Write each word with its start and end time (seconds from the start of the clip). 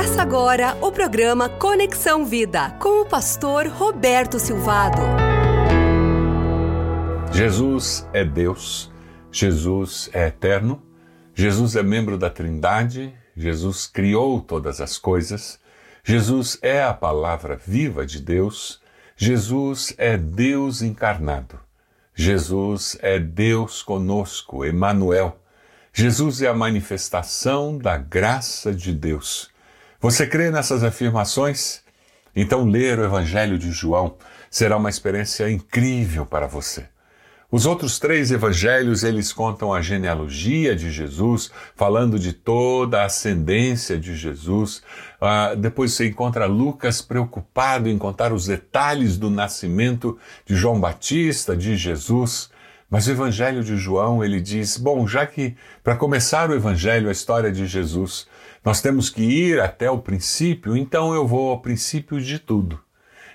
Começa 0.00 0.22
agora 0.22 0.78
o 0.80 0.90
programa 0.90 1.46
Conexão 1.46 2.24
Vida 2.24 2.70
com 2.80 3.02
o 3.02 3.04
pastor 3.04 3.66
Roberto 3.66 4.38
Silvado. 4.38 5.02
Jesus 7.30 8.08
é 8.10 8.24
Deus, 8.24 8.90
Jesus 9.30 10.08
é 10.14 10.28
eterno, 10.28 10.82
Jesus 11.34 11.76
é 11.76 11.82
membro 11.82 12.16
da 12.16 12.30
Trindade, 12.30 13.12
Jesus 13.36 13.86
criou 13.86 14.40
todas 14.40 14.80
as 14.80 14.96
coisas, 14.96 15.60
Jesus 16.02 16.58
é 16.62 16.82
a 16.82 16.94
palavra 16.94 17.54
viva 17.54 18.06
de 18.06 18.22
Deus, 18.22 18.80
Jesus 19.14 19.92
é 19.98 20.16
Deus 20.16 20.80
encarnado, 20.80 21.60
Jesus 22.14 22.96
é 23.02 23.18
Deus 23.18 23.82
conosco, 23.82 24.64
Emmanuel. 24.64 25.38
Jesus 25.92 26.40
é 26.40 26.46
a 26.46 26.54
manifestação 26.54 27.76
da 27.76 27.98
graça 27.98 28.72
de 28.72 28.94
Deus. 28.94 29.49
Você 30.02 30.26
crê 30.26 30.50
nessas 30.50 30.82
afirmações? 30.82 31.82
Então, 32.34 32.64
ler 32.64 32.98
o 32.98 33.04
Evangelho 33.04 33.58
de 33.58 33.70
João 33.70 34.16
será 34.50 34.78
uma 34.78 34.88
experiência 34.88 35.50
incrível 35.50 36.24
para 36.24 36.46
você. 36.46 36.86
Os 37.52 37.66
outros 37.66 37.98
três 37.98 38.30
evangelhos, 38.30 39.04
eles 39.04 39.30
contam 39.30 39.74
a 39.74 39.82
genealogia 39.82 40.74
de 40.74 40.90
Jesus, 40.90 41.50
falando 41.76 42.18
de 42.18 42.32
toda 42.32 43.02
a 43.02 43.04
ascendência 43.04 43.98
de 43.98 44.16
Jesus. 44.16 44.82
Uh, 45.20 45.54
depois 45.56 45.92
você 45.92 46.06
encontra 46.06 46.46
Lucas 46.46 47.02
preocupado 47.02 47.86
em 47.86 47.98
contar 47.98 48.32
os 48.32 48.46
detalhes 48.46 49.18
do 49.18 49.28
nascimento 49.28 50.16
de 50.46 50.56
João 50.56 50.80
Batista, 50.80 51.54
de 51.54 51.76
Jesus. 51.76 52.48
Mas 52.88 53.06
o 53.06 53.10
evangelho 53.10 53.62
de 53.62 53.76
João, 53.76 54.24
ele 54.24 54.40
diz, 54.40 54.78
bom, 54.78 55.06
já 55.06 55.26
que 55.26 55.56
para 55.84 55.96
começar 55.96 56.48
o 56.48 56.54
evangelho, 56.54 57.08
a 57.08 57.12
história 57.12 57.52
de 57.52 57.66
Jesus, 57.66 58.26
nós 58.64 58.80
temos 58.80 59.08
que 59.08 59.22
ir 59.22 59.60
até 59.60 59.90
o 59.90 59.98
princípio, 59.98 60.76
então 60.76 61.14
eu 61.14 61.26
vou 61.26 61.50
ao 61.50 61.60
princípio 61.60 62.20
de 62.20 62.38
tudo. 62.38 62.80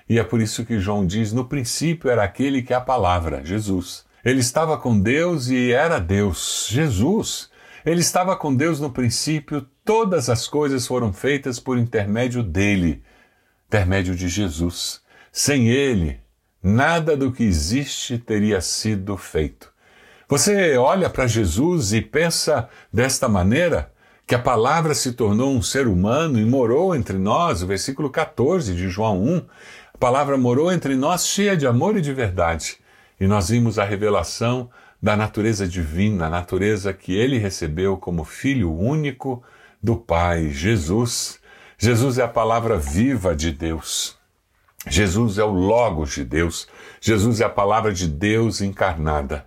E 0.08 0.18
é 0.18 0.24
por 0.24 0.40
isso 0.40 0.64
que 0.64 0.78
João 0.78 1.04
diz: 1.04 1.32
no 1.32 1.44
princípio 1.44 2.10
era 2.10 2.22
aquele 2.22 2.62
que 2.62 2.72
é 2.72 2.76
a 2.76 2.80
palavra, 2.80 3.44
Jesus. 3.44 4.04
Ele 4.24 4.40
estava 4.40 4.76
com 4.78 4.98
Deus 4.98 5.48
e 5.48 5.72
era 5.72 5.98
Deus, 5.98 6.68
Jesus. 6.70 7.50
Ele 7.84 8.00
estava 8.00 8.36
com 8.36 8.54
Deus 8.54 8.80
no 8.80 8.90
princípio, 8.90 9.64
todas 9.84 10.28
as 10.28 10.48
coisas 10.48 10.86
foram 10.86 11.12
feitas 11.12 11.60
por 11.60 11.78
intermédio 11.78 12.42
dele, 12.42 13.02
intermédio 13.68 14.16
de 14.16 14.28
Jesus. 14.28 15.00
Sem 15.30 15.68
ele, 15.68 16.20
nada 16.60 17.16
do 17.16 17.30
que 17.30 17.44
existe 17.44 18.18
teria 18.18 18.60
sido 18.60 19.16
feito. 19.16 19.72
Você 20.28 20.76
olha 20.76 21.08
para 21.08 21.28
Jesus 21.28 21.92
e 21.92 22.00
pensa 22.00 22.68
desta 22.92 23.28
maneira? 23.28 23.92
Que 24.26 24.34
a 24.34 24.38
palavra 24.38 24.94
se 24.94 25.12
tornou 25.12 25.52
um 25.52 25.62
ser 25.62 25.86
humano 25.86 26.38
e 26.38 26.44
morou 26.44 26.94
entre 26.96 27.16
nós, 27.16 27.62
o 27.62 27.66
versículo 27.66 28.10
14 28.10 28.74
de 28.74 28.88
João 28.88 29.22
1. 29.22 29.36
A 29.94 29.98
palavra 29.98 30.36
morou 30.36 30.72
entre 30.72 30.96
nós 30.96 31.26
cheia 31.26 31.56
de 31.56 31.66
amor 31.66 31.96
e 31.96 32.00
de 32.00 32.12
verdade 32.12 32.78
e 33.18 33.26
nós 33.26 33.48
vimos 33.48 33.78
a 33.78 33.84
revelação 33.84 34.70
da 35.02 35.16
natureza 35.16 35.66
divina, 35.66 36.26
a 36.26 36.30
natureza 36.30 36.92
que 36.92 37.14
ele 37.14 37.38
recebeu 37.38 37.96
como 37.96 38.24
filho 38.24 38.72
único 38.72 39.42
do 39.82 39.96
Pai, 39.96 40.50
Jesus. 40.50 41.38
Jesus 41.78 42.18
é 42.18 42.22
a 42.22 42.28
palavra 42.28 42.78
viva 42.78 43.34
de 43.34 43.52
Deus. 43.52 44.16
Jesus 44.88 45.38
é 45.38 45.44
o 45.44 45.52
Logos 45.52 46.12
de 46.14 46.24
Deus. 46.24 46.66
Jesus 47.00 47.40
é 47.40 47.44
a 47.44 47.50
palavra 47.50 47.92
de 47.92 48.06
Deus 48.06 48.60
encarnada. 48.60 49.46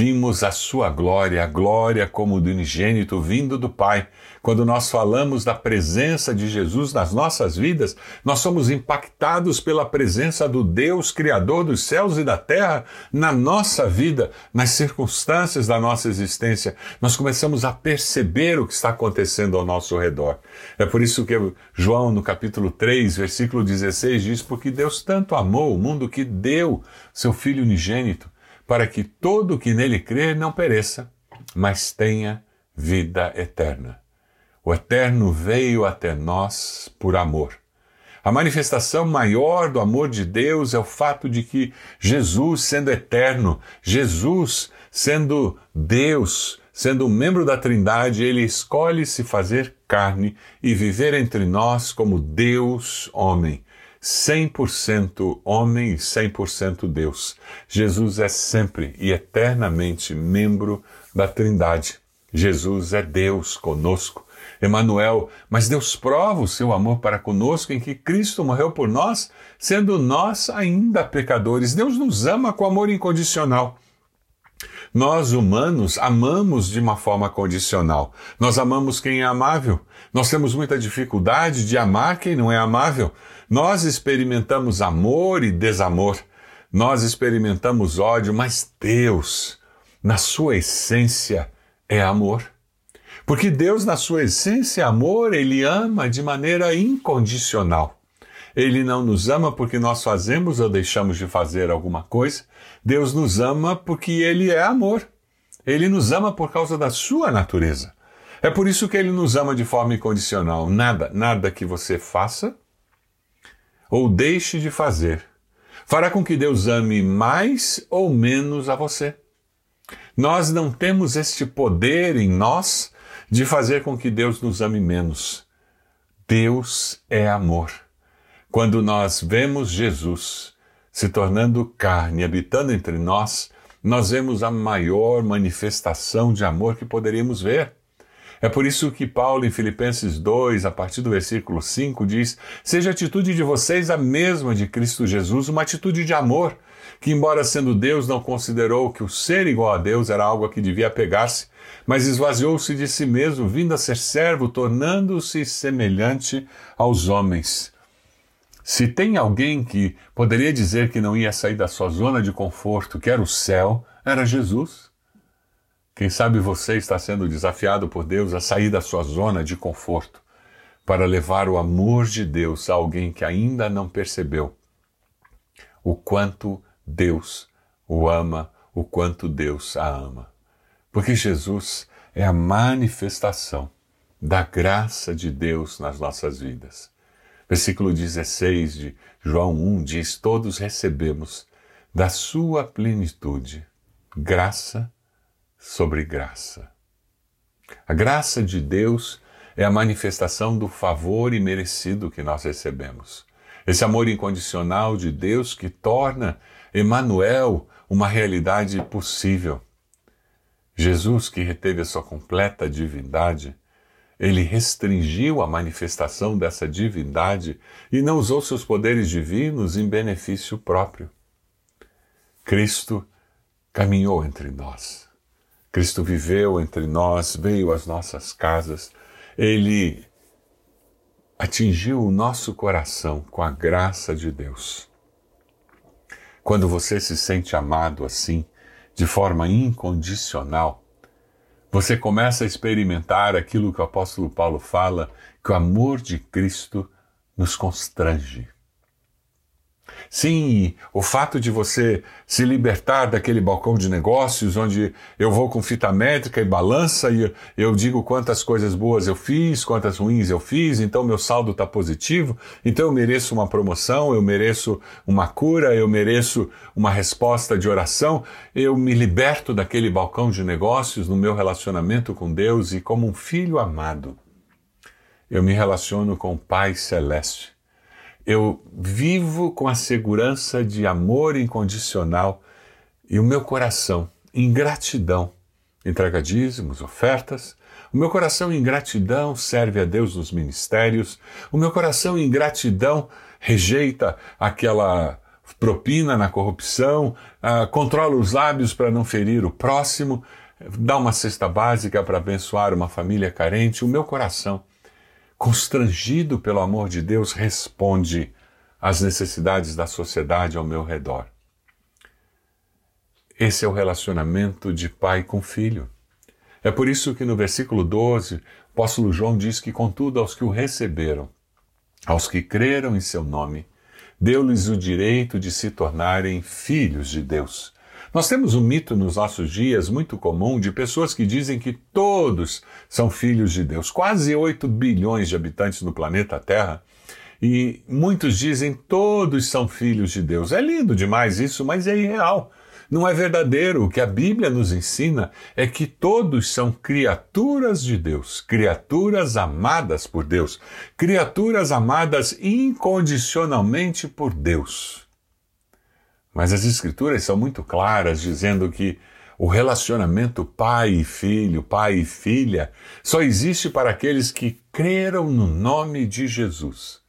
Vimos 0.00 0.44
a 0.44 0.52
sua 0.52 0.90
glória, 0.90 1.42
a 1.42 1.46
glória 1.48 2.06
como 2.06 2.40
do 2.40 2.48
unigênito 2.50 3.20
vindo 3.20 3.58
do 3.58 3.68
Pai. 3.68 4.06
Quando 4.40 4.64
nós 4.64 4.88
falamos 4.88 5.42
da 5.42 5.56
presença 5.56 6.32
de 6.32 6.48
Jesus 6.48 6.92
nas 6.92 7.12
nossas 7.12 7.56
vidas, 7.56 7.96
nós 8.24 8.38
somos 8.38 8.70
impactados 8.70 9.58
pela 9.58 9.84
presença 9.84 10.48
do 10.48 10.62
Deus 10.62 11.10
Criador 11.10 11.64
dos 11.64 11.82
céus 11.82 12.16
e 12.16 12.22
da 12.22 12.38
terra 12.38 12.84
na 13.12 13.32
nossa 13.32 13.88
vida, 13.88 14.30
nas 14.54 14.70
circunstâncias 14.70 15.66
da 15.66 15.80
nossa 15.80 16.08
existência. 16.08 16.76
Nós 17.02 17.16
começamos 17.16 17.64
a 17.64 17.72
perceber 17.72 18.60
o 18.60 18.68
que 18.68 18.74
está 18.74 18.90
acontecendo 18.90 19.58
ao 19.58 19.66
nosso 19.66 19.98
redor. 19.98 20.38
É 20.78 20.86
por 20.86 21.02
isso 21.02 21.26
que 21.26 21.34
João, 21.74 22.12
no 22.12 22.22
capítulo 22.22 22.70
3, 22.70 23.16
versículo 23.16 23.64
16, 23.64 24.22
diz: 24.22 24.42
Porque 24.42 24.70
Deus 24.70 25.02
tanto 25.02 25.34
amou 25.34 25.74
o 25.74 25.78
mundo 25.78 26.08
que 26.08 26.24
deu 26.24 26.84
seu 27.12 27.32
Filho 27.32 27.64
unigênito 27.64 28.30
para 28.68 28.86
que 28.86 29.02
todo 29.02 29.58
que 29.58 29.72
nele 29.72 29.98
crer 29.98 30.36
não 30.36 30.52
pereça, 30.52 31.10
mas 31.54 31.90
tenha 31.90 32.44
vida 32.76 33.32
eterna. 33.34 33.98
O 34.62 34.74
Eterno 34.74 35.32
veio 35.32 35.86
até 35.86 36.14
nós 36.14 36.94
por 36.98 37.16
amor. 37.16 37.54
A 38.22 38.30
manifestação 38.30 39.06
maior 39.06 39.70
do 39.72 39.80
amor 39.80 40.10
de 40.10 40.22
Deus 40.22 40.74
é 40.74 40.78
o 40.78 40.84
fato 40.84 41.30
de 41.30 41.42
que 41.42 41.72
Jesus, 41.98 42.60
sendo 42.60 42.90
eterno, 42.90 43.58
Jesus, 43.82 44.70
sendo 44.90 45.58
Deus, 45.74 46.60
sendo 46.70 47.06
um 47.06 47.08
membro 47.08 47.46
da 47.46 47.56
Trindade, 47.56 48.22
ele 48.22 48.42
escolhe 48.42 49.06
se 49.06 49.24
fazer 49.24 49.76
carne 49.88 50.36
e 50.62 50.74
viver 50.74 51.14
entre 51.14 51.46
nós 51.46 51.90
como 51.90 52.18
Deus 52.18 53.08
homem. 53.14 53.64
100% 54.02 55.40
homem 55.44 55.92
e 55.92 55.96
100% 55.96 56.86
Deus. 56.86 57.36
Jesus 57.68 58.18
é 58.18 58.28
sempre 58.28 58.94
e 58.98 59.12
eternamente 59.12 60.14
membro 60.14 60.82
da 61.14 61.26
Trindade. 61.26 61.98
Jesus 62.32 62.92
é 62.92 63.02
Deus 63.02 63.56
conosco. 63.56 64.26
Emanuel, 64.60 65.28
mas 65.48 65.68
Deus 65.68 65.94
prova 65.94 66.40
o 66.40 66.48
seu 66.48 66.72
amor 66.72 66.98
para 66.98 67.18
conosco 67.18 67.72
em 67.72 67.80
que 67.80 67.94
Cristo 67.94 68.44
morreu 68.44 68.72
por 68.72 68.88
nós, 68.88 69.30
sendo 69.58 69.98
nós 69.98 70.50
ainda 70.50 71.04
pecadores. 71.04 71.74
Deus 71.74 71.96
nos 71.96 72.26
ama 72.26 72.52
com 72.52 72.66
amor 72.66 72.90
incondicional. 72.90 73.78
Nós, 74.92 75.32
humanos, 75.32 75.98
amamos 75.98 76.68
de 76.68 76.80
uma 76.80 76.96
forma 76.96 77.28
condicional. 77.28 78.12
Nós 78.40 78.58
amamos 78.58 78.98
quem 79.00 79.20
é 79.20 79.24
amável. 79.24 79.80
Nós 80.12 80.30
temos 80.30 80.54
muita 80.54 80.78
dificuldade 80.78 81.66
de 81.68 81.76
amar 81.76 82.18
quem 82.18 82.34
não 82.34 82.50
é 82.50 82.56
amável. 82.56 83.12
Nós 83.48 83.84
experimentamos 83.84 84.82
amor 84.82 85.42
e 85.42 85.50
desamor. 85.50 86.18
Nós 86.70 87.02
experimentamos 87.02 87.98
ódio, 87.98 88.34
mas 88.34 88.70
Deus, 88.78 89.58
na 90.02 90.18
sua 90.18 90.56
essência, 90.56 91.50
é 91.88 92.02
amor. 92.02 92.42
Porque 93.24 93.50
Deus, 93.50 93.86
na 93.86 93.96
sua 93.96 94.24
essência, 94.24 94.82
é 94.82 94.84
amor, 94.84 95.32
ele 95.32 95.62
ama 95.62 96.10
de 96.10 96.22
maneira 96.22 96.74
incondicional. 96.74 97.98
Ele 98.54 98.84
não 98.84 99.02
nos 99.04 99.28
ama 99.28 99.52
porque 99.52 99.78
nós 99.78 100.02
fazemos 100.02 100.60
ou 100.60 100.68
deixamos 100.68 101.16
de 101.16 101.26
fazer 101.26 101.70
alguma 101.70 102.02
coisa. 102.02 102.42
Deus 102.84 103.14
nos 103.14 103.38
ama 103.38 103.76
porque 103.76 104.10
Ele 104.10 104.50
é 104.50 104.62
amor. 104.62 105.06
Ele 105.64 105.88
nos 105.88 106.10
ama 106.10 106.32
por 106.32 106.50
causa 106.50 106.76
da 106.76 106.90
sua 106.90 107.30
natureza. 107.30 107.94
É 108.42 108.50
por 108.50 108.66
isso 108.66 108.88
que 108.88 108.96
Ele 108.96 109.12
nos 109.12 109.36
ama 109.36 109.54
de 109.54 109.64
forma 109.64 109.94
incondicional. 109.94 110.68
Nada, 110.68 111.08
nada 111.14 111.50
que 111.50 111.64
você 111.64 111.98
faça 111.98 112.56
ou 113.90 114.08
deixe 114.08 114.58
de 114.58 114.70
fazer 114.70 115.28
fará 115.88 116.10
com 116.10 116.22
que 116.22 116.36
Deus 116.36 116.66
ame 116.66 117.02
mais 117.02 117.86
ou 117.88 118.10
menos 118.10 118.68
a 118.68 118.76
você. 118.76 119.16
Nós 120.14 120.52
não 120.52 120.70
temos 120.70 121.16
este 121.16 121.46
poder 121.46 122.14
em 122.16 122.28
nós 122.28 122.92
de 123.30 123.46
fazer 123.46 123.82
com 123.82 123.96
que 123.96 124.10
Deus 124.10 124.42
nos 124.42 124.60
ame 124.60 124.80
menos. 124.80 125.46
Deus 126.28 127.00
é 127.08 127.26
amor. 127.26 127.72
Quando 128.50 128.82
nós 128.82 129.22
vemos 129.22 129.70
Jesus 129.70 130.52
se 130.92 131.08
tornando 131.08 131.64
carne, 131.64 132.22
habitando 132.22 132.70
entre 132.70 132.98
nós, 132.98 133.50
nós 133.82 134.10
vemos 134.10 134.42
a 134.42 134.50
maior 134.50 135.22
manifestação 135.22 136.34
de 136.34 136.44
amor 136.44 136.76
que 136.76 136.84
poderíamos 136.84 137.40
ver. 137.40 137.72
É 138.40 138.48
por 138.48 138.64
isso 138.64 138.92
que 138.92 139.06
Paulo, 139.06 139.44
em 139.44 139.50
Filipenses 139.50 140.18
2, 140.18 140.64
a 140.64 140.70
partir 140.70 141.02
do 141.02 141.10
versículo 141.10 141.60
5, 141.60 142.06
diz: 142.06 142.38
Seja 142.62 142.90
a 142.90 142.92
atitude 142.92 143.34
de 143.34 143.42
vocês 143.42 143.90
a 143.90 143.96
mesma 143.96 144.54
de 144.54 144.66
Cristo 144.66 145.06
Jesus, 145.06 145.48
uma 145.48 145.62
atitude 145.62 146.04
de 146.04 146.14
amor, 146.14 146.56
que, 147.00 147.10
embora 147.10 147.42
sendo 147.42 147.74
Deus, 147.74 148.06
não 148.06 148.20
considerou 148.20 148.92
que 148.92 149.02
o 149.02 149.08
ser 149.08 149.46
igual 149.46 149.74
a 149.74 149.78
Deus 149.78 150.08
era 150.08 150.24
algo 150.24 150.44
a 150.44 150.50
que 150.50 150.60
devia 150.60 150.88
pegar-se, 150.88 151.46
mas 151.86 152.06
esvaziou-se 152.06 152.74
de 152.74 152.86
si 152.86 153.06
mesmo, 153.06 153.48
vindo 153.48 153.74
a 153.74 153.78
ser 153.78 153.96
servo, 153.96 154.48
tornando-se 154.48 155.44
semelhante 155.44 156.46
aos 156.76 157.08
homens. 157.08 157.72
Se 158.62 158.86
tem 158.86 159.16
alguém 159.16 159.64
que 159.64 159.96
poderia 160.14 160.52
dizer 160.52 160.90
que 160.90 161.00
não 161.00 161.16
ia 161.16 161.32
sair 161.32 161.56
da 161.56 161.66
sua 161.66 161.88
zona 161.88 162.20
de 162.20 162.30
conforto, 162.32 163.00
que 163.00 163.08
era 163.08 163.22
o 163.22 163.26
céu, 163.26 163.84
era 164.04 164.26
Jesus. 164.26 164.87
Quem 165.98 166.08
sabe 166.08 166.38
você 166.38 166.76
está 166.76 166.96
sendo 166.96 167.28
desafiado 167.28 167.88
por 167.88 168.04
Deus 168.04 168.32
a 168.32 168.38
sair 168.38 168.70
da 168.70 168.80
sua 168.80 169.02
zona 169.02 169.42
de 169.42 169.56
conforto 169.56 170.22
para 170.86 171.04
levar 171.04 171.48
o 171.48 171.58
amor 171.58 172.06
de 172.06 172.24
Deus 172.24 172.70
a 172.70 172.74
alguém 172.74 173.12
que 173.12 173.24
ainda 173.24 173.68
não 173.68 173.88
percebeu 173.88 174.56
o 175.82 175.96
quanto 175.96 176.62
Deus 176.86 177.48
o 177.88 178.08
ama, 178.08 178.48
o 178.72 178.84
quanto 178.84 179.28
Deus 179.28 179.76
a 179.76 179.88
ama. 179.88 180.32
Porque 180.92 181.16
Jesus 181.16 181.88
é 182.14 182.24
a 182.24 182.32
manifestação 182.32 183.68
da 184.22 184.44
graça 184.44 185.12
de 185.12 185.32
Deus 185.32 185.80
nas 185.80 185.98
nossas 185.98 186.38
vidas. 186.38 186.92
Versículo 187.48 187.92
16 187.92 188.72
de 188.72 188.96
João 189.20 189.52
1 189.52 189.82
diz: 189.82 190.16
Todos 190.16 190.58
recebemos 190.58 191.44
da 191.92 192.08
sua 192.08 192.62
plenitude 192.62 193.66
graça 194.16 194.88
sobre 195.58 196.04
graça. 196.04 196.70
A 197.86 197.92
graça 197.92 198.42
de 198.42 198.60
Deus 198.60 199.20
é 199.56 199.64
a 199.64 199.70
manifestação 199.70 200.56
do 200.56 200.68
favor 200.68 201.34
imerecido 201.34 202.10
que 202.10 202.22
nós 202.22 202.44
recebemos. 202.44 203.26
Esse 203.66 203.84
amor 203.84 204.08
incondicional 204.08 204.96
de 204.96 205.10
Deus 205.10 205.52
que 205.54 205.68
torna 205.68 206.38
Emmanuel 206.72 207.68
uma 207.90 208.06
realidade 208.06 208.80
possível. 208.82 209.60
Jesus, 210.76 211.28
que 211.28 211.42
reteve 211.42 211.80
a 211.80 211.84
sua 211.84 212.02
completa 212.02 212.70
divindade, 212.70 213.56
ele 214.18 214.42
restringiu 214.42 215.42
a 215.42 215.46
manifestação 215.46 216.38
dessa 216.38 216.68
divindade 216.68 217.58
e 217.90 218.00
não 218.00 218.16
usou 218.16 218.40
seus 218.40 218.64
poderes 218.64 219.08
divinos 219.08 219.76
em 219.76 219.88
benefício 219.88 220.56
próprio. 220.56 221.10
Cristo 222.44 223.06
caminhou 223.72 224.24
entre 224.24 224.50
nós. 224.50 225.07
Cristo 225.70 226.02
viveu 226.02 226.60
entre 226.60 226.86
nós, 226.86 227.36
veio 227.36 227.72
às 227.72 227.86
nossas 227.86 228.32
casas. 228.32 228.90
Ele 229.36 230.04
atingiu 231.38 232.02
o 232.02 232.10
nosso 232.10 232.54
coração 232.54 233.20
com 233.30 233.42
a 233.42 233.50
graça 233.50 234.14
de 234.14 234.32
Deus. 234.32 234.88
Quando 236.42 236.68
você 236.68 236.98
se 236.98 237.16
sente 237.16 237.54
amado 237.54 238.04
assim, 238.04 238.44
de 238.94 239.06
forma 239.06 239.46
incondicional, 239.46 240.82
você 241.70 241.96
começa 241.96 242.44
a 242.44 242.46
experimentar 242.46 243.36
aquilo 243.36 243.72
que 243.72 243.80
o 243.80 243.84
apóstolo 243.84 244.30
Paulo 244.30 244.58
fala, 244.58 245.10
que 245.44 245.52
o 245.52 245.54
amor 245.54 246.00
de 246.00 246.18
Cristo 246.18 246.90
nos 247.36 247.54
constrange. 247.54 248.48
Sim, 250.10 250.74
o 250.92 251.02
fato 251.02 251.38
de 251.38 251.50
você 251.50 252.02
se 252.26 252.44
libertar 252.44 253.06
daquele 253.06 253.40
balcão 253.40 253.74
de 253.74 253.88
negócios 253.88 254.56
onde 254.56 254.94
eu 255.18 255.30
vou 255.30 255.48
com 255.50 255.62
fita 255.62 255.92
métrica 255.92 256.40
e 256.40 256.44
balança 256.44 257.10
e 257.10 257.32
eu 257.56 257.74
digo 257.74 258.02
quantas 258.02 258.42
coisas 258.42 258.74
boas 258.74 259.06
eu 259.06 259.14
fiz, 259.14 259.64
quantas 259.64 259.98
ruins 259.98 260.30
eu 260.30 260.40
fiz, 260.40 260.80
então 260.80 261.04
meu 261.04 261.18
saldo 261.18 261.50
está 261.50 261.66
positivo, 261.66 262.36
então 262.64 262.86
eu 262.86 262.92
mereço 262.92 263.34
uma 263.34 263.46
promoção, 263.46 264.14
eu 264.14 264.22
mereço 264.22 264.80
uma 265.06 265.28
cura, 265.28 265.74
eu 265.74 265.86
mereço 265.86 266.48
uma 266.74 266.90
resposta 266.90 267.58
de 267.58 267.68
oração, 267.68 268.24
eu 268.54 268.76
me 268.76 268.94
liberto 268.94 269.52
daquele 269.52 269.90
balcão 269.90 270.30
de 270.30 270.42
negócios 270.42 271.08
no 271.08 271.16
meu 271.16 271.34
relacionamento 271.34 272.14
com 272.14 272.32
Deus 272.32 272.72
e 272.72 272.80
como 272.80 273.06
um 273.06 273.14
filho 273.14 273.58
amado, 273.58 274.16
eu 275.30 275.42
me 275.42 275.52
relaciono 275.52 276.16
com 276.16 276.32
o 276.32 276.38
Pai 276.38 276.74
Celeste 276.74 277.57
eu 278.28 278.62
vivo 278.70 279.52
com 279.52 279.66
a 279.66 279.74
segurança 279.74 280.62
de 280.62 280.86
amor 280.86 281.34
incondicional 281.34 282.42
e 283.08 283.18
o 283.18 283.24
meu 283.24 283.40
coração, 283.40 284.10
em 284.34 284.52
gratidão, 284.52 285.32
entrega 285.82 286.20
dízimos, 286.20 286.82
ofertas. 286.82 287.56
O 287.90 287.96
meu 287.96 288.10
coração, 288.10 288.52
em 288.52 288.62
gratidão, 288.62 289.34
serve 289.34 289.80
a 289.80 289.86
Deus 289.86 290.14
nos 290.14 290.30
ministérios. 290.30 291.18
O 291.50 291.56
meu 291.56 291.70
coração, 291.70 292.18
em 292.18 292.28
gratidão, 292.28 293.08
rejeita 293.40 294.14
aquela 294.38 295.18
propina 295.58 296.14
na 296.14 296.28
corrupção, 296.28 297.16
uh, 297.42 297.66
controla 297.68 298.14
os 298.14 298.34
lábios 298.34 298.74
para 298.74 298.90
não 298.90 299.06
ferir 299.06 299.42
o 299.42 299.50
próximo, 299.50 300.22
dá 300.78 300.98
uma 300.98 301.12
cesta 301.12 301.48
básica 301.48 302.02
para 302.02 302.18
abençoar 302.18 302.74
uma 302.74 302.90
família 302.90 303.30
carente. 303.30 303.86
O 303.86 303.88
meu 303.88 304.04
coração 304.04 304.62
constrangido 305.38 306.40
pelo 306.40 306.58
amor 306.58 306.88
de 306.88 307.00
Deus, 307.00 307.32
responde 307.32 308.34
às 308.80 309.00
necessidades 309.00 309.76
da 309.76 309.86
sociedade 309.86 310.58
ao 310.58 310.64
meu 310.64 310.82
redor. 310.82 311.26
Esse 313.38 313.64
é 313.64 313.68
o 313.68 313.72
relacionamento 313.72 314.74
de 314.74 314.88
pai 314.88 315.22
com 315.22 315.40
filho. 315.40 315.88
É 316.62 316.72
por 316.72 316.88
isso 316.88 317.14
que 317.14 317.24
no 317.24 317.36
versículo 317.36 317.84
12, 317.84 318.34
o 318.34 318.40
apóstolo 318.72 319.12
João 319.12 319.38
diz 319.38 319.60
que, 319.60 319.70
contudo, 319.70 320.18
aos 320.18 320.34
que 320.34 320.42
o 320.42 320.50
receberam, 320.50 321.30
aos 322.04 322.26
que 322.26 322.42
creram 322.42 322.96
em 322.96 323.00
seu 323.00 323.22
nome, 323.22 323.64
deu-lhes 324.20 324.66
o 324.66 324.76
direito 324.76 325.38
de 325.38 325.52
se 325.52 325.70
tornarem 325.70 326.42
filhos 326.42 327.08
de 327.08 327.22
Deus 327.22 327.72
nós 328.12 328.28
temos 328.28 328.54
um 328.54 328.60
mito 328.60 328.96
nos 328.96 329.16
nossos 329.16 329.50
dias 329.50 329.88
muito 329.88 330.16
comum 330.16 330.58
de 330.58 330.72
pessoas 330.72 331.12
que 331.12 331.26
dizem 331.26 331.58
que 331.58 331.72
todos 331.72 332.62
são 332.88 333.10
filhos 333.10 333.52
de 333.52 333.64
Deus. 333.64 333.90
Quase 333.90 334.34
8 334.34 334.66
bilhões 334.66 335.28
de 335.28 335.36
habitantes 335.36 335.82
no 335.82 335.92
planeta 335.92 336.38
Terra. 336.38 336.82
E 337.40 337.82
muitos 337.88 338.38
dizem 338.38 338.74
todos 338.74 339.48
são 339.48 339.68
filhos 339.68 340.10
de 340.12 340.22
Deus. 340.22 340.52
É 340.52 340.60
lindo 340.60 340.96
demais 340.96 341.38
isso, 341.38 341.64
mas 341.64 341.86
é 341.86 341.96
irreal. 341.96 342.50
Não 342.90 343.06
é 343.06 343.12
verdadeiro. 343.12 343.84
O 343.84 343.88
que 343.88 344.00
a 344.00 344.06
Bíblia 344.06 344.48
nos 344.48 344.72
ensina 344.72 345.30
é 345.54 345.66
que 345.66 345.86
todos 345.86 346.50
são 346.52 346.72
criaturas 346.72 347.82
de 347.82 347.98
Deus, 347.98 348.40
criaturas 348.40 349.36
amadas 349.36 350.06
por 350.06 350.24
Deus, 350.24 350.58
criaturas 350.96 351.70
amadas 351.70 352.36
incondicionalmente 352.40 354.08
por 354.08 354.32
Deus. 354.32 355.07
Mas 356.38 356.52
as 356.52 356.64
Escrituras 356.64 357.24
são 357.24 357.36
muito 357.36 357.64
claras, 357.64 358.20
dizendo 358.20 358.70
que 358.70 358.96
o 359.36 359.48
relacionamento 359.48 360.44
pai 360.44 360.90
e 360.90 361.02
filho, 361.02 361.64
pai 361.64 361.94
e 361.94 362.04
filha, 362.04 362.70
só 363.02 363.22
existe 363.22 363.68
para 363.68 363.90
aqueles 363.90 364.30
que 364.30 364.60
creram 364.70 365.28
no 365.28 365.48
nome 365.48 366.06
de 366.06 366.28
Jesus. 366.28 367.00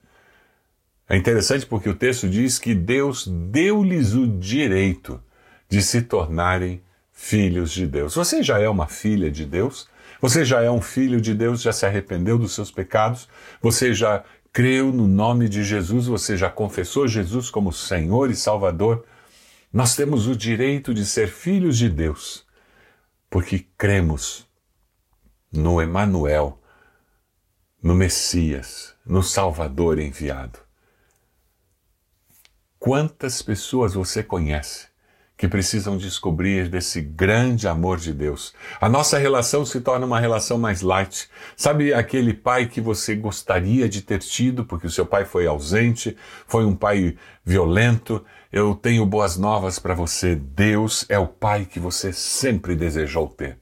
É 1.07 1.15
interessante 1.15 1.63
porque 1.63 1.87
o 1.87 1.93
texto 1.93 2.27
diz 2.27 2.57
que 2.57 2.73
Deus 2.73 3.27
deu-lhes 3.27 4.15
o 4.15 4.25
direito 4.25 5.21
de 5.69 5.83
se 5.83 6.01
tornarem 6.01 6.81
filhos 7.13 7.71
de 7.71 7.85
Deus. 7.85 8.15
Você 8.15 8.41
já 8.41 8.57
é 8.57 8.67
uma 8.67 8.87
filha 8.87 9.29
de 9.29 9.45
Deus? 9.45 9.87
Você 10.19 10.43
já 10.43 10.63
é 10.63 10.71
um 10.71 10.81
filho 10.81 11.21
de 11.21 11.35
Deus? 11.35 11.61
Já 11.61 11.71
se 11.71 11.85
arrependeu 11.85 12.35
dos 12.35 12.55
seus 12.55 12.71
pecados? 12.71 13.29
Você 13.61 13.93
já 13.93 14.23
creu 14.51 14.91
no 14.91 15.07
nome 15.07 15.47
de 15.47 15.63
Jesus? 15.63 16.07
Você 16.07 16.35
já 16.35 16.49
confessou 16.49 17.07
Jesus 17.07 17.51
como 17.51 17.71
Senhor 17.71 18.31
e 18.31 18.35
Salvador? 18.35 19.05
Nós 19.71 19.95
temos 19.95 20.25
o 20.27 20.35
direito 20.35 20.93
de 20.93 21.05
ser 21.05 21.27
filhos 21.27 21.77
de 21.77 21.87
Deus, 21.89 22.45
porque 23.29 23.67
cremos 23.77 24.49
no 25.51 25.79
Emanuel, 25.79 26.59
no 27.81 27.93
Messias, 27.93 28.95
no 29.05 29.21
Salvador 29.21 29.99
enviado. 29.99 30.59
Quantas 32.79 33.41
pessoas 33.41 33.93
você 33.93 34.23
conhece 34.23 34.88
que 35.39 35.47
precisam 35.47 35.95
descobrir 35.95 36.67
desse 36.67 36.99
grande 36.99 37.65
amor 37.65 37.97
de 37.97 38.11
Deus. 38.11 38.53
A 38.81 38.89
nossa 38.89 39.17
relação 39.17 39.65
se 39.65 39.79
torna 39.79 40.05
uma 40.05 40.19
relação 40.19 40.57
mais 40.57 40.81
light. 40.81 41.29
Sabe 41.55 41.93
aquele 41.93 42.33
pai 42.33 42.65
que 42.65 42.81
você 42.81 43.15
gostaria 43.15 43.87
de 43.87 44.01
ter 44.01 44.19
tido 44.19 44.65
porque 44.65 44.87
o 44.87 44.91
seu 44.91 45.05
pai 45.05 45.23
foi 45.23 45.47
ausente, 45.47 46.17
foi 46.45 46.65
um 46.65 46.75
pai 46.75 47.15
violento? 47.45 48.21
Eu 48.51 48.75
tenho 48.75 49.05
boas 49.05 49.37
novas 49.37 49.79
para 49.79 49.93
você. 49.93 50.35
Deus 50.35 51.05
é 51.07 51.17
o 51.17 51.27
pai 51.27 51.63
que 51.63 51.79
você 51.79 52.11
sempre 52.11 52.75
desejou 52.75 53.29
ter. 53.29 53.57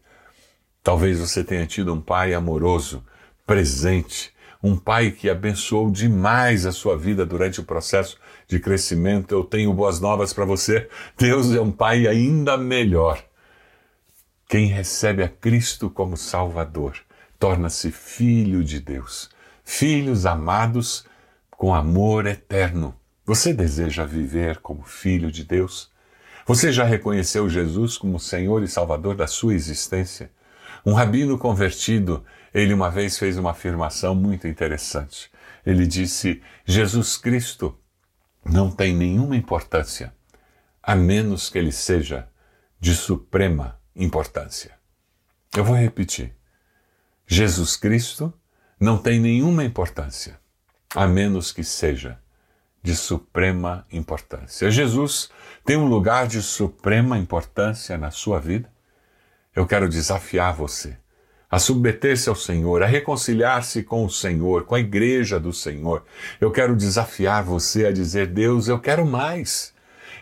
Talvez 0.81 1.19
você 1.19 1.43
tenha 1.43 1.67
tido 1.67 1.93
um 1.93 2.01
pai 2.01 2.33
amoroso, 2.33 3.05
presente, 3.45 4.33
um 4.63 4.75
pai 4.75 5.11
que 5.11 5.29
abençoou 5.29 5.91
demais 5.91 6.65
a 6.65 6.71
sua 6.71 6.97
vida 6.97 7.23
durante 7.23 7.59
o 7.59 7.63
processo 7.63 8.17
de 8.47 8.59
crescimento. 8.59 9.33
Eu 9.33 9.43
tenho 9.43 9.73
boas 9.73 9.99
novas 9.99 10.33
para 10.33 10.45
você. 10.45 10.89
Deus 11.17 11.53
é 11.53 11.61
um 11.61 11.71
pai 11.71 12.07
ainda 12.07 12.57
melhor. 12.57 13.23
Quem 14.47 14.67
recebe 14.67 15.21
a 15.21 15.27
Cristo 15.27 15.89
como 15.89 16.15
Salvador 16.15 16.97
torna-se 17.37 17.91
filho 17.91 18.63
de 18.63 18.79
Deus, 18.79 19.29
filhos 19.63 20.25
amados 20.25 21.05
com 21.51 21.75
amor 21.75 22.25
eterno. 22.25 22.95
Você 23.25 23.53
deseja 23.53 24.05
viver 24.05 24.59
como 24.59 24.83
filho 24.83 25.31
de 25.31 25.43
Deus? 25.43 25.91
Você 26.45 26.71
já 26.71 26.85
reconheceu 26.85 27.49
Jesus 27.49 27.97
como 27.97 28.19
Senhor 28.19 28.63
e 28.63 28.69
Salvador 28.69 29.15
da 29.15 29.27
sua 29.27 29.53
existência? 29.53 30.31
Um 30.85 30.93
rabino 30.93 31.37
convertido, 31.37 32.23
ele 32.53 32.73
uma 32.73 32.89
vez 32.89 33.17
fez 33.19 33.37
uma 33.37 33.51
afirmação 33.51 34.15
muito 34.15 34.47
interessante. 34.47 35.29
Ele 35.65 35.85
disse: 35.85 36.41
Jesus 36.65 37.17
Cristo 37.17 37.77
não 38.49 38.71
tem 38.71 38.95
nenhuma 38.95 39.35
importância, 39.35 40.13
a 40.81 40.95
menos 40.95 41.49
que 41.49 41.57
ele 41.57 41.71
seja 41.71 42.27
de 42.79 42.95
suprema 42.95 43.79
importância. 43.95 44.77
Eu 45.55 45.63
vou 45.63 45.75
repetir. 45.75 46.33
Jesus 47.25 47.75
Cristo 47.75 48.33
não 48.79 48.97
tem 48.97 49.19
nenhuma 49.19 49.63
importância, 49.63 50.39
a 50.95 51.07
menos 51.07 51.51
que 51.51 51.63
seja 51.63 52.19
de 52.81 52.95
suprema 52.95 53.85
importância. 53.91 54.71
Jesus 54.71 55.29
tem 55.65 55.75
um 55.75 55.87
lugar 55.87 56.27
de 56.27 56.41
suprema 56.41 57.17
importância 57.17 57.97
na 57.97 58.11
sua 58.11 58.39
vida? 58.39 58.71
Eu 59.53 59.65
quero 59.65 59.89
desafiar 59.89 60.53
você 60.53 60.97
a 61.49 61.59
submeter-se 61.59 62.27
ao 62.29 62.35
Senhor, 62.35 62.83
a 62.83 62.85
reconciliar-se 62.85 63.83
com 63.83 64.05
o 64.05 64.09
Senhor, 64.09 64.63
com 64.65 64.75
a 64.75 64.79
igreja 64.79 65.39
do 65.39 65.53
Senhor. 65.53 66.03
Eu 66.39 66.51
quero 66.51 66.75
desafiar 66.75 67.43
você 67.43 67.85
a 67.85 67.91
dizer: 67.91 68.27
Deus, 68.27 68.67
eu 68.67 68.79
quero 68.79 69.05
mais. 69.05 69.73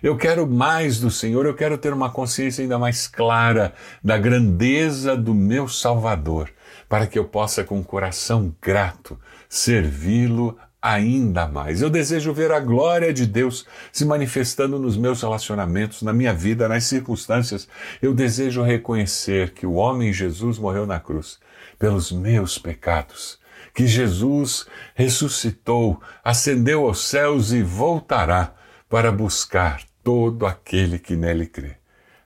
Eu 0.03 0.17
quero 0.17 0.45
mais 0.45 0.99
do 0.99 1.09
Senhor, 1.09 1.45
eu 1.45 1.55
quero 1.55 1.77
ter 1.77 1.91
uma 1.91 2.11
consciência 2.11 2.61
ainda 2.61 2.77
mais 2.77 3.07
clara 3.07 3.73
da 4.03 4.17
grandeza 4.17 5.17
do 5.17 5.33
meu 5.33 5.67
Salvador, 5.67 6.51
para 6.87 7.07
que 7.07 7.17
eu 7.17 7.25
possa, 7.25 7.63
com 7.63 7.77
um 7.79 7.83
coração 7.83 8.53
grato, 8.61 9.19
servi-lo 9.49 10.55
ainda 10.85 11.47
mais. 11.47 11.81
Eu 11.81 11.89
desejo 11.89 12.31
ver 12.31 12.51
a 12.51 12.59
glória 12.59 13.11
de 13.11 13.25
Deus 13.25 13.65
se 13.91 14.05
manifestando 14.05 14.77
nos 14.77 14.95
meus 14.95 15.19
relacionamentos, 15.19 16.03
na 16.03 16.13
minha 16.13 16.31
vida, 16.31 16.67
nas 16.69 16.83
circunstâncias. 16.83 17.67
Eu 17.99 18.13
desejo 18.13 18.61
reconhecer 18.61 19.49
que 19.49 19.65
o 19.65 19.73
homem 19.73 20.13
Jesus 20.13 20.59
morreu 20.59 20.85
na 20.85 20.99
cruz 20.99 21.39
pelos 21.79 22.11
meus 22.11 22.59
pecados, 22.59 23.39
que 23.73 23.87
Jesus 23.87 24.67
ressuscitou, 24.93 25.99
ascendeu 26.23 26.85
aos 26.85 26.99
céus 26.99 27.51
e 27.51 27.63
voltará 27.63 28.53
para 28.87 29.11
buscar 29.11 29.81
todo 30.03 30.45
aquele 30.45 30.99
que 30.99 31.15
nele 31.15 31.47
crê. 31.47 31.77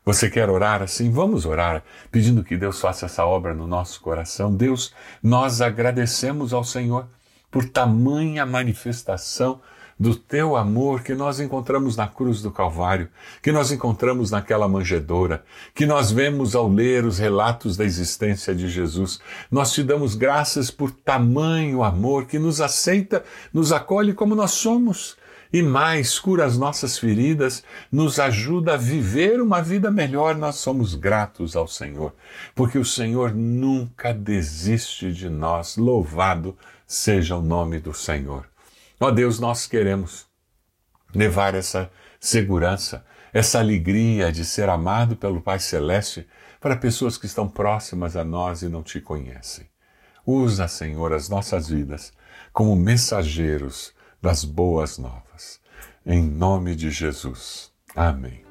Você 0.03 0.29
quer 0.29 0.49
orar 0.49 0.81
assim? 0.81 1.09
Vamos 1.09 1.45
orar, 1.45 1.81
pedindo 2.11 2.43
que 2.43 2.57
Deus 2.57 2.81
faça 2.81 3.05
essa 3.05 3.25
obra 3.25 3.53
no 3.53 3.65
nosso 3.65 4.01
coração. 4.01 4.53
Deus, 4.53 4.93
nós 5.23 5.61
agradecemos 5.61 6.51
ao 6.51 6.65
Senhor 6.65 7.07
por 7.51 7.65
tamanha 7.65 8.45
manifestação 8.45 9.61
do 9.99 10.15
teu 10.15 10.55
amor 10.55 11.03
que 11.03 11.13
nós 11.13 11.41
encontramos 11.41 11.97
na 11.97 12.07
cruz 12.07 12.41
do 12.41 12.49
Calvário, 12.49 13.09
que 13.43 13.51
nós 13.51 13.69
encontramos 13.69 14.31
naquela 14.31 14.65
manjedoura, 14.65 15.43
que 15.75 15.85
nós 15.85 16.09
vemos 16.09 16.55
ao 16.55 16.69
ler 16.69 17.03
os 17.03 17.19
relatos 17.19 17.75
da 17.75 17.83
existência 17.83 18.55
de 18.55 18.69
Jesus. 18.69 19.19
Nós 19.51 19.73
te 19.73 19.83
damos 19.83 20.15
graças 20.15 20.71
por 20.71 20.89
tamanho 20.89 21.83
amor 21.83 22.27
que 22.27 22.39
nos 22.39 22.61
aceita, 22.61 23.25
nos 23.53 23.73
acolhe 23.73 24.13
como 24.13 24.35
nós 24.35 24.51
somos. 24.51 25.17
E 25.51 25.63
mais, 25.63 26.19
cura 26.19 26.45
as 26.45 26.55
nossas 26.55 26.99
feridas, 26.99 27.63
nos 27.91 28.19
ajuda 28.19 28.75
a 28.75 28.77
viver 28.77 29.41
uma 29.41 29.63
vida 29.63 29.89
melhor. 29.89 30.35
Nós 30.35 30.57
somos 30.57 30.93
gratos 30.93 31.55
ao 31.55 31.67
Senhor, 31.67 32.13
porque 32.53 32.77
o 32.77 32.85
Senhor 32.85 33.33
nunca 33.33 34.13
desiste 34.13 35.11
de 35.11 35.27
nós. 35.27 35.75
Louvado 35.75 36.55
seja 36.89 37.35
o 37.37 37.41
nome 37.41 37.79
do 37.79 37.93
Senhor. 37.93 38.49
Ó 38.99 39.11
Deus, 39.11 39.39
nós 39.39 39.67
queremos 39.67 40.25
levar 41.13 41.53
essa 41.53 41.89
segurança, 42.19 43.05
essa 43.31 43.59
alegria 43.59 44.31
de 44.31 44.43
ser 44.43 44.67
amado 44.67 45.15
pelo 45.15 45.39
Pai 45.39 45.59
Celeste 45.59 46.27
para 46.59 46.75
pessoas 46.75 47.15
que 47.15 47.27
estão 47.27 47.47
próximas 47.47 48.15
a 48.15 48.23
nós 48.23 48.63
e 48.63 48.67
não 48.67 48.81
te 48.81 48.99
conhecem. 48.99 49.69
Usa, 50.25 50.67
Senhor, 50.67 51.13
as 51.13 51.29
nossas 51.29 51.69
vidas 51.69 52.11
como 52.51 52.75
mensageiros 52.75 53.93
das 54.19 54.43
boas 54.43 54.97
novas. 54.97 55.59
Em 56.03 56.23
nome 56.23 56.75
de 56.75 56.89
Jesus. 56.89 57.71
Amém. 57.95 58.43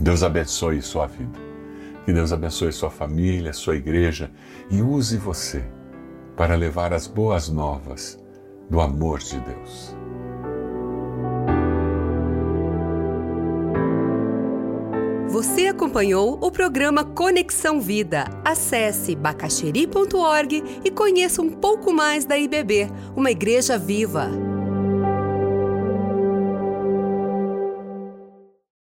Deus 0.00 0.24
abençoe 0.24 0.82
sua 0.82 1.06
vida. 1.06 1.38
Que 2.04 2.12
Deus 2.12 2.32
abençoe 2.32 2.72
sua 2.72 2.90
família, 2.90 3.52
sua 3.52 3.76
igreja 3.76 4.30
e 4.70 4.82
use 4.82 5.16
você 5.16 5.64
para 6.36 6.54
levar 6.54 6.92
as 6.92 7.06
boas 7.06 7.48
novas 7.48 8.18
do 8.68 8.80
amor 8.80 9.20
de 9.20 9.38
Deus. 9.40 9.94
Você 15.28 15.66
acompanhou 15.66 16.38
o 16.40 16.50
programa 16.50 17.02
Conexão 17.02 17.80
Vida. 17.80 18.24
Acesse 18.44 19.16
bacacheri.org 19.16 20.62
e 20.84 20.90
conheça 20.92 21.42
um 21.42 21.50
pouco 21.50 21.92
mais 21.92 22.24
da 22.24 22.38
IBB, 22.38 22.88
uma 23.16 23.32
igreja 23.32 23.76
viva. 23.76 24.53